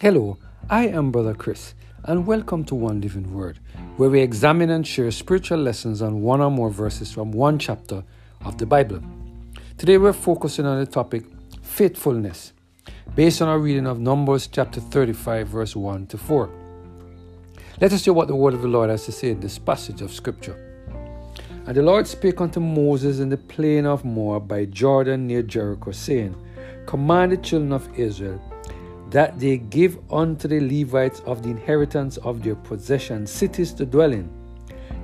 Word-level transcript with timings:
Hello, 0.00 0.38
I 0.70 0.86
am 0.86 1.10
Brother 1.10 1.34
Chris, 1.34 1.74
and 2.04 2.24
welcome 2.24 2.62
to 2.66 2.76
One 2.76 3.00
Living 3.00 3.34
Word, 3.34 3.58
where 3.96 4.08
we 4.08 4.20
examine 4.20 4.70
and 4.70 4.86
share 4.86 5.10
spiritual 5.10 5.58
lessons 5.58 6.00
on 6.02 6.22
one 6.22 6.40
or 6.40 6.52
more 6.52 6.70
verses 6.70 7.10
from 7.10 7.32
one 7.32 7.58
chapter 7.58 8.04
of 8.44 8.58
the 8.58 8.64
Bible. 8.64 9.02
Today 9.76 9.98
we're 9.98 10.12
focusing 10.12 10.66
on 10.66 10.78
the 10.78 10.86
topic 10.86 11.24
faithfulness, 11.62 12.52
based 13.16 13.42
on 13.42 13.48
our 13.48 13.58
reading 13.58 13.88
of 13.88 13.98
Numbers 13.98 14.46
chapter 14.46 14.78
35, 14.80 15.48
verse 15.48 15.74
1 15.74 16.06
to 16.06 16.16
4. 16.16 16.48
Let 17.80 17.92
us 17.92 18.04
hear 18.04 18.14
what 18.14 18.28
the 18.28 18.36
word 18.36 18.54
of 18.54 18.62
the 18.62 18.68
Lord 18.68 18.90
has 18.90 19.04
to 19.06 19.10
say 19.10 19.30
in 19.30 19.40
this 19.40 19.58
passage 19.58 20.00
of 20.00 20.12
Scripture. 20.12 20.86
And 21.66 21.76
the 21.76 21.82
Lord 21.82 22.06
spake 22.06 22.40
unto 22.40 22.60
Moses 22.60 23.18
in 23.18 23.30
the 23.30 23.36
plain 23.36 23.84
of 23.84 24.04
Moab 24.04 24.46
by 24.46 24.66
Jordan 24.66 25.26
near 25.26 25.42
Jericho, 25.42 25.90
saying, 25.90 26.36
Command 26.86 27.32
the 27.32 27.36
children 27.38 27.72
of 27.72 27.98
Israel 27.98 28.40
that 29.10 29.38
they 29.38 29.56
give 29.56 29.98
unto 30.12 30.48
the 30.48 30.60
Levites 30.60 31.20
of 31.20 31.42
the 31.42 31.48
inheritance 31.48 32.18
of 32.18 32.42
their 32.42 32.54
possession 32.54 33.26
cities 33.26 33.72
to 33.74 33.86
dwell 33.86 34.12
in. 34.12 34.30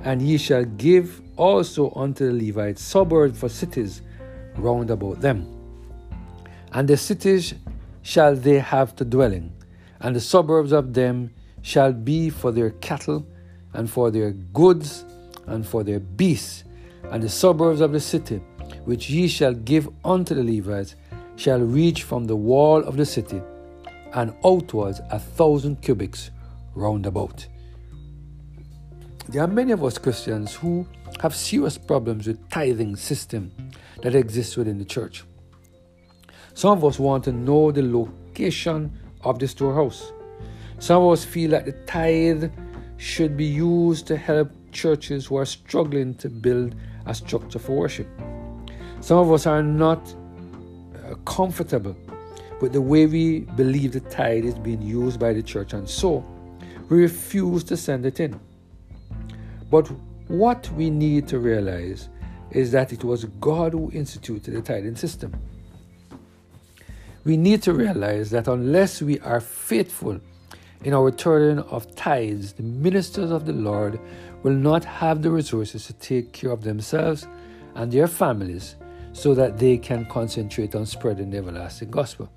And 0.03 0.21
ye 0.21 0.37
shall 0.37 0.65
give 0.65 1.21
also 1.35 1.91
unto 1.95 2.27
the 2.27 2.45
Levites 2.45 2.81
suburbs 2.81 3.39
for 3.39 3.49
cities 3.49 4.01
round 4.57 4.91
about 4.91 5.21
them. 5.21 5.51
And 6.71 6.87
the 6.87 6.97
cities 6.97 7.55
shall 8.03 8.35
they 8.35 8.59
have 8.59 8.95
to 8.97 9.05
dwell 9.05 9.33
in, 9.33 9.51
and 9.99 10.15
the 10.15 10.21
suburbs 10.21 10.71
of 10.71 10.93
them 10.93 11.31
shall 11.63 11.91
be 11.91 12.29
for 12.29 12.51
their 12.51 12.69
cattle, 12.69 13.25
and 13.73 13.89
for 13.89 14.11
their 14.11 14.31
goods, 14.31 15.03
and 15.47 15.65
for 15.65 15.83
their 15.83 15.99
beasts. 15.99 16.63
And 17.09 17.23
the 17.23 17.29
suburbs 17.29 17.81
of 17.81 17.91
the 17.91 17.99
city, 17.99 18.37
which 18.83 19.09
ye 19.09 19.27
shall 19.27 19.53
give 19.53 19.89
unto 20.03 20.35
the 20.35 20.43
Levites, 20.43 20.95
shall 21.35 21.59
reach 21.59 22.03
from 22.03 22.25
the 22.25 22.35
wall 22.35 22.83
of 22.83 22.97
the 22.97 23.05
city 23.05 23.41
and 24.15 24.33
outwards 24.43 25.01
a 25.11 25.19
thousand 25.19 25.81
cubits 25.81 26.31
round 26.73 27.05
about. 27.05 27.45
There 29.27 29.43
are 29.43 29.47
many 29.47 29.71
of 29.71 29.83
us 29.83 29.97
Christians 29.97 30.55
who 30.55 30.87
have 31.21 31.35
serious 31.35 31.77
problems 31.77 32.27
with 32.27 32.49
tithing 32.49 32.95
system 32.95 33.51
that 34.01 34.15
exists 34.15 34.55
within 34.55 34.77
the 34.77 34.85
church. 34.85 35.23
Some 36.53 36.77
of 36.77 36.85
us 36.85 36.97
want 36.97 37.25
to 37.25 37.31
know 37.31 37.71
the 37.71 37.81
location 37.81 38.97
of 39.21 39.39
the 39.39 39.47
storehouse. 39.47 40.13
Some 40.79 41.03
of 41.03 41.11
us 41.11 41.25
feel 41.25 41.51
that 41.51 41.65
the 41.65 41.73
tithe 41.85 42.51
should 42.97 43.35
be 43.35 43.45
used 43.45 44.07
to 44.07 44.17
help 44.17 44.49
churches 44.71 45.25
who 45.25 45.37
are 45.37 45.45
struggling 45.45 46.15
to 46.15 46.29
build 46.29 46.75
a 47.05 47.13
structure 47.13 47.59
for 47.59 47.75
worship. 47.75 48.07
Some 49.01 49.17
of 49.17 49.31
us 49.31 49.45
are 49.45 49.63
not 49.63 50.13
uh, 51.05 51.15
comfortable 51.25 51.95
with 52.61 52.73
the 52.73 52.81
way 52.81 53.05
we 53.05 53.39
believe 53.55 53.91
the 53.91 53.99
tithe 53.99 54.45
is 54.45 54.55
being 54.55 54.81
used 54.81 55.19
by 55.19 55.33
the 55.33 55.43
church, 55.43 55.73
and 55.73 55.87
so 55.87 56.25
we 56.89 57.01
refuse 57.01 57.63
to 57.65 57.77
send 57.77 58.05
it 58.05 58.19
in. 58.19 58.39
But 59.69 59.87
what 60.27 60.69
we 60.71 60.89
need 60.89 61.27
to 61.29 61.39
realize 61.39 62.09
is 62.51 62.71
that 62.71 62.93
it 62.93 63.03
was 63.03 63.25
God 63.25 63.73
who 63.73 63.91
instituted 63.91 64.53
the 64.53 64.61
tithing 64.61 64.95
system. 64.95 65.33
We 67.23 67.37
need 67.37 67.63
to 67.63 67.73
realize 67.73 68.29
that 68.31 68.47
unless 68.47 69.01
we 69.01 69.19
are 69.19 69.41
faithful 69.41 70.19
in 70.83 70.93
our 70.93 71.03
return 71.03 71.59
of 71.59 71.95
tithes, 71.95 72.53
the 72.53 72.63
ministers 72.63 73.31
of 73.31 73.45
the 73.45 73.53
Lord 73.53 73.99
will 74.43 74.53
not 74.53 74.85
have 74.85 75.23
the 75.23 75.31
resources 75.31 75.87
to 75.87 75.93
take 75.93 76.31
care 76.31 76.51
of 76.51 76.63
themselves 76.63 77.27
and 77.73 77.91
their 77.91 78.07
families 78.07 78.75
so 79.11 79.33
that 79.33 79.57
they 79.57 79.77
can 79.77 80.05
concentrate 80.05 80.75
on 80.75 80.85
spreading 80.85 81.31
the 81.31 81.37
everlasting 81.37 81.89
gospel. 81.89 82.29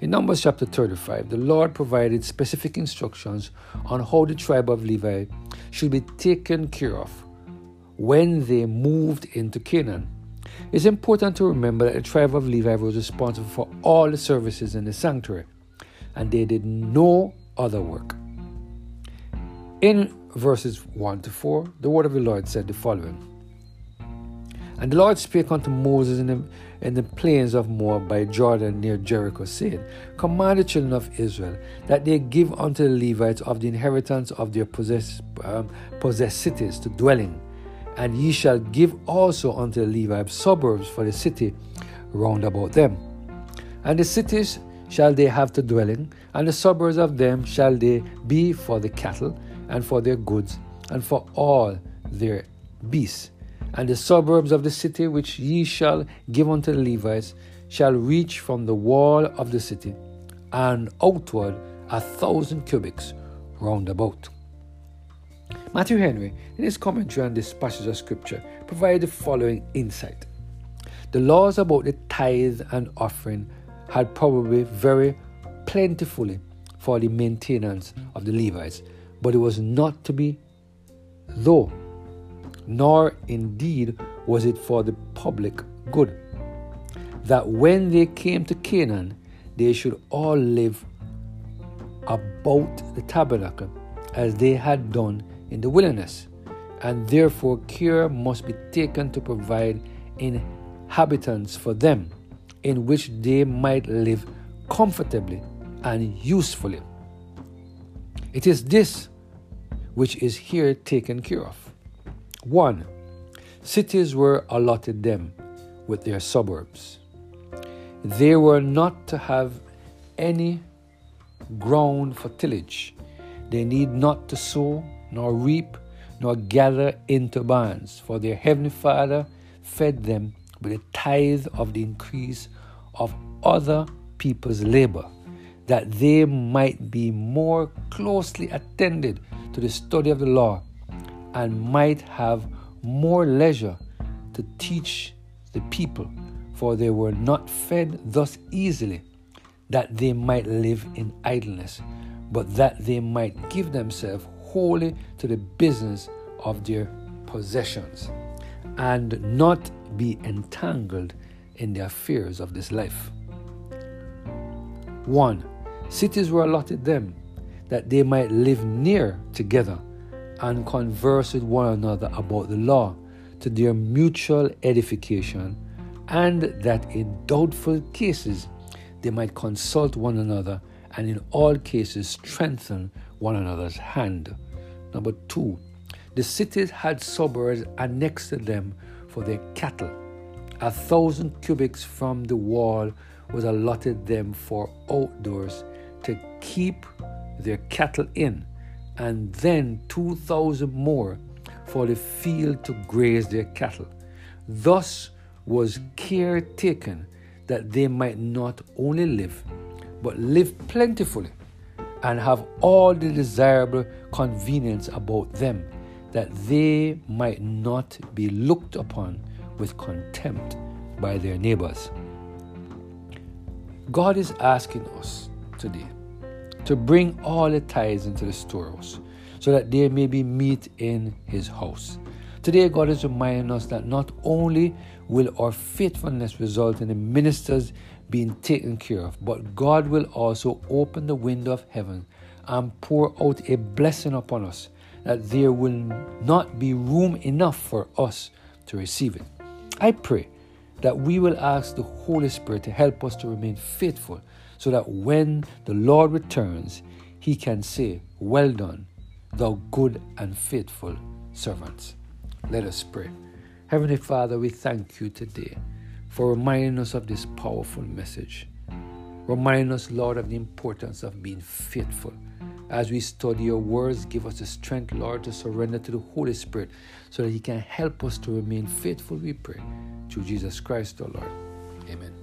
In 0.00 0.10
Numbers 0.10 0.42
chapter 0.42 0.66
35, 0.66 1.30
the 1.30 1.36
Lord 1.36 1.72
provided 1.72 2.24
specific 2.24 2.76
instructions 2.76 3.52
on 3.86 4.02
how 4.02 4.24
the 4.24 4.34
tribe 4.34 4.68
of 4.68 4.84
Levi 4.84 5.26
should 5.70 5.92
be 5.92 6.00
taken 6.00 6.68
care 6.68 6.96
of 6.96 7.10
when 7.96 8.44
they 8.46 8.66
moved 8.66 9.26
into 9.32 9.60
Canaan. 9.60 10.08
It's 10.72 10.84
important 10.84 11.36
to 11.36 11.46
remember 11.46 11.84
that 11.86 11.94
the 11.94 12.02
tribe 12.02 12.34
of 12.34 12.48
Levi 12.48 12.74
was 12.74 12.96
responsible 12.96 13.48
for 13.48 13.68
all 13.82 14.10
the 14.10 14.16
services 14.16 14.74
in 14.74 14.84
the 14.84 14.92
sanctuary, 14.92 15.44
and 16.16 16.30
they 16.30 16.44
did 16.44 16.64
no 16.64 17.32
other 17.56 17.80
work. 17.80 18.16
In 19.80 20.12
verses 20.34 20.84
1 20.94 21.20
to 21.22 21.30
4, 21.30 21.66
the 21.80 21.90
word 21.90 22.06
of 22.06 22.14
the 22.14 22.20
Lord 22.20 22.48
said 22.48 22.66
the 22.66 22.74
following 22.74 23.33
And 24.78 24.92
the 24.92 24.96
Lord 24.96 25.18
spake 25.18 25.52
unto 25.52 25.70
Moses 25.70 26.18
in 26.18 26.26
the 26.26 26.42
in 26.84 26.92
the 26.92 27.02
plains 27.02 27.54
of 27.54 27.70
Moab 27.70 28.08
by 28.08 28.24
Jordan 28.24 28.80
near 28.80 28.98
Jericho, 28.98 29.46
saying, 29.46 29.82
Command 30.18 30.58
the 30.58 30.64
children 30.64 30.92
of 30.92 31.18
Israel 31.18 31.56
that 31.86 32.04
they 32.04 32.18
give 32.18 32.52
unto 32.60 32.86
the 32.86 33.08
Levites 33.08 33.40
of 33.40 33.60
the 33.60 33.68
inheritance 33.68 34.30
of 34.32 34.52
their 34.52 34.66
possessed, 34.66 35.22
um, 35.42 35.70
possessed 35.98 36.42
cities 36.42 36.78
to 36.80 36.90
dwelling, 36.90 37.40
and 37.96 38.14
ye 38.16 38.32
shall 38.32 38.58
give 38.58 38.94
also 39.08 39.56
unto 39.56 39.86
the 39.86 40.02
Levites 40.02 40.34
suburbs 40.34 40.86
for 40.86 41.04
the 41.04 41.12
city 41.12 41.54
round 42.12 42.44
about 42.44 42.72
them. 42.72 42.98
And 43.84 43.98
the 43.98 44.04
cities 44.04 44.58
shall 44.90 45.14
they 45.14 45.26
have 45.26 45.52
to 45.54 45.62
dwell 45.62 45.88
in, 45.88 46.12
and 46.34 46.46
the 46.46 46.52
suburbs 46.52 46.98
of 46.98 47.16
them 47.16 47.44
shall 47.44 47.74
they 47.74 48.00
be 48.26 48.52
for 48.52 48.78
the 48.78 48.90
cattle, 48.90 49.40
and 49.70 49.82
for 49.82 50.02
their 50.02 50.16
goods, 50.16 50.58
and 50.90 51.02
for 51.02 51.26
all 51.34 51.78
their 52.10 52.44
beasts 52.90 53.30
and 53.74 53.88
the 53.88 53.96
suburbs 53.96 54.52
of 54.52 54.62
the 54.62 54.70
city 54.70 55.08
which 55.08 55.38
ye 55.38 55.64
shall 55.64 56.06
give 56.30 56.48
unto 56.48 56.72
the 56.72 56.92
Levites 56.92 57.34
shall 57.68 57.92
reach 57.92 58.40
from 58.40 58.66
the 58.66 58.74
wall 58.74 59.26
of 59.26 59.50
the 59.50 59.60
city 59.60 59.94
and 60.52 60.90
outward 61.02 61.54
a 61.90 62.00
thousand 62.00 62.64
cubits 62.66 63.14
round 63.60 63.88
about. 63.88 64.28
Matthew 65.72 65.96
Henry, 65.96 66.32
in 66.56 66.64
his 66.64 66.76
commentary 66.76 67.26
on 67.26 67.34
this 67.34 67.52
passage 67.52 67.86
of 67.86 67.96
scripture, 67.96 68.42
provided 68.66 69.02
the 69.02 69.06
following 69.08 69.66
insight. 69.74 70.26
The 71.10 71.20
laws 71.20 71.58
about 71.58 71.84
the 71.84 71.94
tithe 72.08 72.60
and 72.70 72.90
offering 72.96 73.50
had 73.88 74.14
probably 74.14 74.62
very 74.62 75.16
plentifully 75.66 76.40
for 76.78 77.00
the 77.00 77.08
maintenance 77.08 77.92
of 78.14 78.24
the 78.24 78.32
Levites, 78.32 78.82
but 79.20 79.34
it 79.34 79.38
was 79.38 79.58
not 79.58 80.04
to 80.04 80.12
be, 80.12 80.38
though 81.28 81.72
nor 82.66 83.16
indeed 83.28 83.98
was 84.26 84.44
it 84.44 84.58
for 84.58 84.82
the 84.82 84.92
public 85.14 85.62
good. 85.90 86.18
That 87.24 87.48
when 87.48 87.90
they 87.90 88.06
came 88.06 88.44
to 88.46 88.54
Canaan, 88.56 89.16
they 89.56 89.72
should 89.72 90.00
all 90.10 90.36
live 90.36 90.84
about 92.06 92.94
the 92.94 93.02
tabernacle 93.02 93.70
as 94.14 94.34
they 94.34 94.54
had 94.54 94.92
done 94.92 95.22
in 95.50 95.60
the 95.60 95.70
wilderness, 95.70 96.28
and 96.82 97.08
therefore 97.08 97.58
care 97.66 98.08
must 98.08 98.46
be 98.46 98.54
taken 98.72 99.10
to 99.12 99.20
provide 99.20 99.80
inhabitants 100.18 101.56
for 101.56 101.74
them 101.74 102.10
in 102.62 102.86
which 102.86 103.10
they 103.20 103.44
might 103.44 103.86
live 103.86 104.26
comfortably 104.68 105.42
and 105.82 106.16
usefully. 106.18 106.80
It 108.32 108.46
is 108.46 108.64
this 108.64 109.08
which 109.94 110.16
is 110.16 110.36
here 110.36 110.74
taken 110.74 111.22
care 111.22 111.46
of. 111.46 111.63
1. 112.44 112.84
Cities 113.62 114.14
were 114.14 114.44
allotted 114.50 115.02
them 115.02 115.32
with 115.86 116.04
their 116.04 116.20
suburbs. 116.20 116.98
They 118.04 118.36
were 118.36 118.60
not 118.60 119.06
to 119.08 119.16
have 119.16 119.54
any 120.18 120.60
ground 121.58 122.18
for 122.18 122.28
tillage. 122.28 122.94
They 123.48 123.64
need 123.64 123.90
not 123.90 124.28
to 124.28 124.36
sow, 124.36 124.84
nor 125.10 125.32
reap, 125.32 125.78
nor 126.20 126.36
gather 126.36 126.94
into 127.08 127.42
barns, 127.42 128.02
for 128.04 128.18
their 128.18 128.36
heavenly 128.36 128.70
Father 128.70 129.26
fed 129.62 130.04
them 130.04 130.34
with 130.60 130.72
a 130.72 130.80
tithe 130.92 131.46
of 131.54 131.72
the 131.72 131.82
increase 131.82 132.48
of 132.94 133.14
other 133.42 133.86
people's 134.18 134.62
labor, 134.62 135.06
that 135.66 135.90
they 135.92 136.26
might 136.26 136.90
be 136.90 137.10
more 137.10 137.70
closely 137.88 138.50
attended 138.50 139.20
to 139.54 139.60
the 139.60 139.68
study 139.68 140.10
of 140.10 140.18
the 140.18 140.26
law 140.26 140.62
and 141.34 141.60
might 141.60 142.00
have 142.02 142.46
more 142.82 143.26
leisure 143.26 143.76
to 144.32 144.44
teach 144.58 145.14
the 145.52 145.60
people, 145.70 146.10
for 146.54 146.76
they 146.76 146.90
were 146.90 147.12
not 147.12 147.48
fed 147.48 148.00
thus 148.12 148.38
easily, 148.50 149.02
that 149.70 149.96
they 149.96 150.12
might 150.12 150.46
live 150.46 150.86
in 150.94 151.12
idleness, 151.24 151.80
but 152.30 152.54
that 152.54 152.84
they 152.84 153.00
might 153.00 153.48
give 153.50 153.72
themselves 153.72 154.26
wholly 154.42 154.94
to 155.18 155.26
the 155.26 155.36
business 155.36 156.08
of 156.44 156.64
their 156.64 156.88
possessions, 157.26 158.10
and 158.78 159.20
not 159.22 159.70
be 159.96 160.18
entangled 160.24 161.14
in 161.56 161.72
the 161.72 161.80
affairs 161.80 162.40
of 162.40 162.52
this 162.54 162.72
life. 162.72 163.10
1. 165.06 165.44
Cities 165.88 166.30
were 166.30 166.44
allotted 166.44 166.84
them 166.84 167.14
that 167.68 167.90
they 167.90 168.02
might 168.02 168.30
live 168.30 168.64
near 168.64 169.18
together 169.32 169.78
and 170.40 170.66
converse 170.66 171.34
with 171.34 171.42
one 171.42 171.72
another 171.72 172.10
about 172.14 172.48
the 172.48 172.56
law 172.56 172.94
to 173.40 173.50
their 173.50 173.74
mutual 173.74 174.50
edification, 174.62 175.56
and 176.08 176.42
that 176.62 176.84
in 176.90 177.16
doubtful 177.26 177.80
cases 177.92 178.48
they 179.02 179.10
might 179.10 179.34
consult 179.34 179.96
one 179.96 180.18
another 180.18 180.60
and 180.96 181.08
in 181.08 181.20
all 181.30 181.56
cases 181.56 182.08
strengthen 182.08 182.90
one 183.18 183.36
another's 183.36 183.76
hand. 183.76 184.34
Number 184.92 185.12
two, 185.28 185.58
the 186.14 186.22
cities 186.22 186.70
had 186.70 187.02
suburbs 187.02 187.64
annexed 187.78 188.30
to 188.30 188.36
them 188.36 188.74
for 189.08 189.24
their 189.24 189.40
cattle. 189.54 189.90
A 190.60 190.70
thousand 190.70 191.40
cubits 191.42 191.82
from 191.82 192.24
the 192.24 192.36
wall 192.36 192.92
was 193.32 193.44
allotted 193.44 194.06
them 194.06 194.32
for 194.32 194.70
outdoors 194.90 195.64
to 196.04 196.18
keep 196.40 196.86
their 197.40 197.58
cattle 197.68 198.06
in, 198.14 198.46
and 198.98 199.32
then 199.34 199.80
2,000 199.88 200.72
more 200.72 201.18
for 201.66 201.86
the 201.86 201.96
field 201.96 202.64
to 202.64 202.72
graze 202.86 203.28
their 203.28 203.44
cattle. 203.44 203.88
Thus 204.48 205.10
was 205.46 205.80
care 205.96 206.40
taken 206.40 207.06
that 207.46 207.70
they 207.70 207.88
might 207.88 208.18
not 208.18 208.60
only 208.78 209.06
live, 209.06 209.42
but 210.02 210.18
live 210.18 210.56
plentifully 210.68 211.30
and 212.02 212.20
have 212.20 212.46
all 212.60 212.94
the 212.94 213.10
desirable 213.10 213.84
convenience 214.12 214.88
about 214.88 215.32
them, 215.32 215.64
that 216.12 216.32
they 216.46 216.98
might 217.08 217.40
not 217.40 217.98
be 218.14 218.28
looked 218.28 218.76
upon 218.76 219.18
with 219.58 219.76
contempt 219.76 220.56
by 221.00 221.18
their 221.18 221.38
neighbors. 221.38 221.90
God 223.90 224.16
is 224.16 224.32
asking 224.40 224.86
us 224.98 225.28
today 225.58 225.86
to 226.64 226.76
bring 226.76 227.18
all 227.22 227.50
the 227.50 227.60
tithes 227.60 228.06
into 228.06 228.24
the 228.24 228.32
storehouse 228.32 229.00
so 229.40 229.52
that 229.52 229.70
there 229.70 229.90
may 229.90 230.06
be 230.06 230.22
meat 230.22 230.68
in 230.78 231.14
his 231.26 231.48
house. 231.48 231.98
Today, 232.42 232.68
God 232.68 232.88
is 232.88 233.04
reminding 233.04 233.50
us 233.50 233.66
that 233.66 233.86
not 233.86 234.12
only 234.22 234.74
will 235.08 235.34
our 235.38 235.52
faithfulness 235.52 236.40
result 236.40 236.80
in 236.80 236.88
the 236.88 236.94
ministers 236.94 237.72
being 238.10 238.34
taken 238.36 238.76
care 238.76 239.00
of, 239.00 239.22
but 239.24 239.54
God 239.54 239.88
will 239.88 240.04
also 240.12 240.60
open 240.68 241.06
the 241.06 241.14
window 241.14 241.52
of 241.52 241.64
heaven 241.70 242.06
and 242.46 242.78
pour 242.80 243.14
out 243.22 243.48
a 243.48 243.56
blessing 243.56 244.14
upon 244.14 244.44
us 244.44 244.68
that 245.04 245.28
there 245.30 245.52
will 245.52 245.70
not 246.22 246.58
be 246.58 246.74
room 246.74 247.16
enough 247.16 247.58
for 247.58 247.88
us 247.98 248.30
to 248.66 248.76
receive 248.76 249.16
it. 249.16 249.22
I 249.80 249.92
pray 249.92 250.28
that 250.80 250.98
we 250.98 251.18
will 251.18 251.38
ask 251.38 251.76
the 251.76 251.82
Holy 251.82 252.28
Spirit 252.28 252.62
to 252.64 252.70
help 252.70 253.04
us 253.04 253.16
to 253.16 253.28
remain 253.28 253.56
faithful 253.56 254.20
so 254.64 254.70
that 254.70 254.88
when 254.88 255.44
the 255.66 255.74
Lord 255.74 256.12
returns, 256.12 256.82
he 257.20 257.36
can 257.36 257.62
say, 257.62 258.00
Well 258.18 258.50
done, 258.50 258.86
thou 259.34 259.60
good 259.70 260.00
and 260.16 260.34
faithful 260.38 260.96
servants. 261.34 261.96
Let 262.48 262.64
us 262.64 262.82
pray. 262.82 263.10
Heavenly 263.66 263.98
Father, 263.98 264.38
we 264.38 264.48
thank 264.48 265.02
you 265.02 265.10
today 265.10 265.58
for 266.08 266.30
reminding 266.30 266.78
us 266.78 266.94
of 266.94 267.06
this 267.06 267.26
powerful 267.36 267.82
message. 267.82 268.48
Remind 269.26 269.70
us, 269.70 269.90
Lord, 269.90 270.16
of 270.16 270.30
the 270.30 270.36
importance 270.36 271.02
of 271.02 271.22
being 271.22 271.42
faithful. 271.42 272.14
As 272.70 272.90
we 272.90 273.00
study 273.00 273.44
your 273.44 273.60
words, 273.60 274.06
give 274.06 274.24
us 274.24 274.38
the 274.38 274.46
strength, 274.46 274.94
Lord, 274.94 275.24
to 275.24 275.32
surrender 275.34 275.78
to 275.80 275.90
the 275.90 276.04
Holy 276.14 276.32
Spirit 276.32 276.70
so 277.10 277.24
that 277.24 277.32
He 277.32 277.38
can 277.38 277.58
help 277.58 278.02
us 278.02 278.16
to 278.16 278.30
remain 278.30 278.66
faithful, 278.66 279.18
we 279.18 279.34
pray. 279.34 279.60
Through 280.08 280.22
Jesus 280.22 280.58
Christ, 280.58 281.02
our 281.02 281.08
Lord. 281.08 281.30
Amen. 281.90 282.14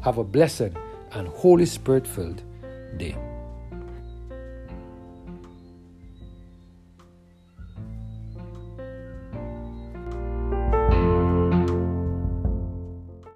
Have 0.00 0.16
a 0.16 0.24
blessed 0.24 0.72
and 1.14 1.28
Holy 1.28 1.66
Spirit 1.66 2.06
filled 2.06 2.42
day. 2.96 3.16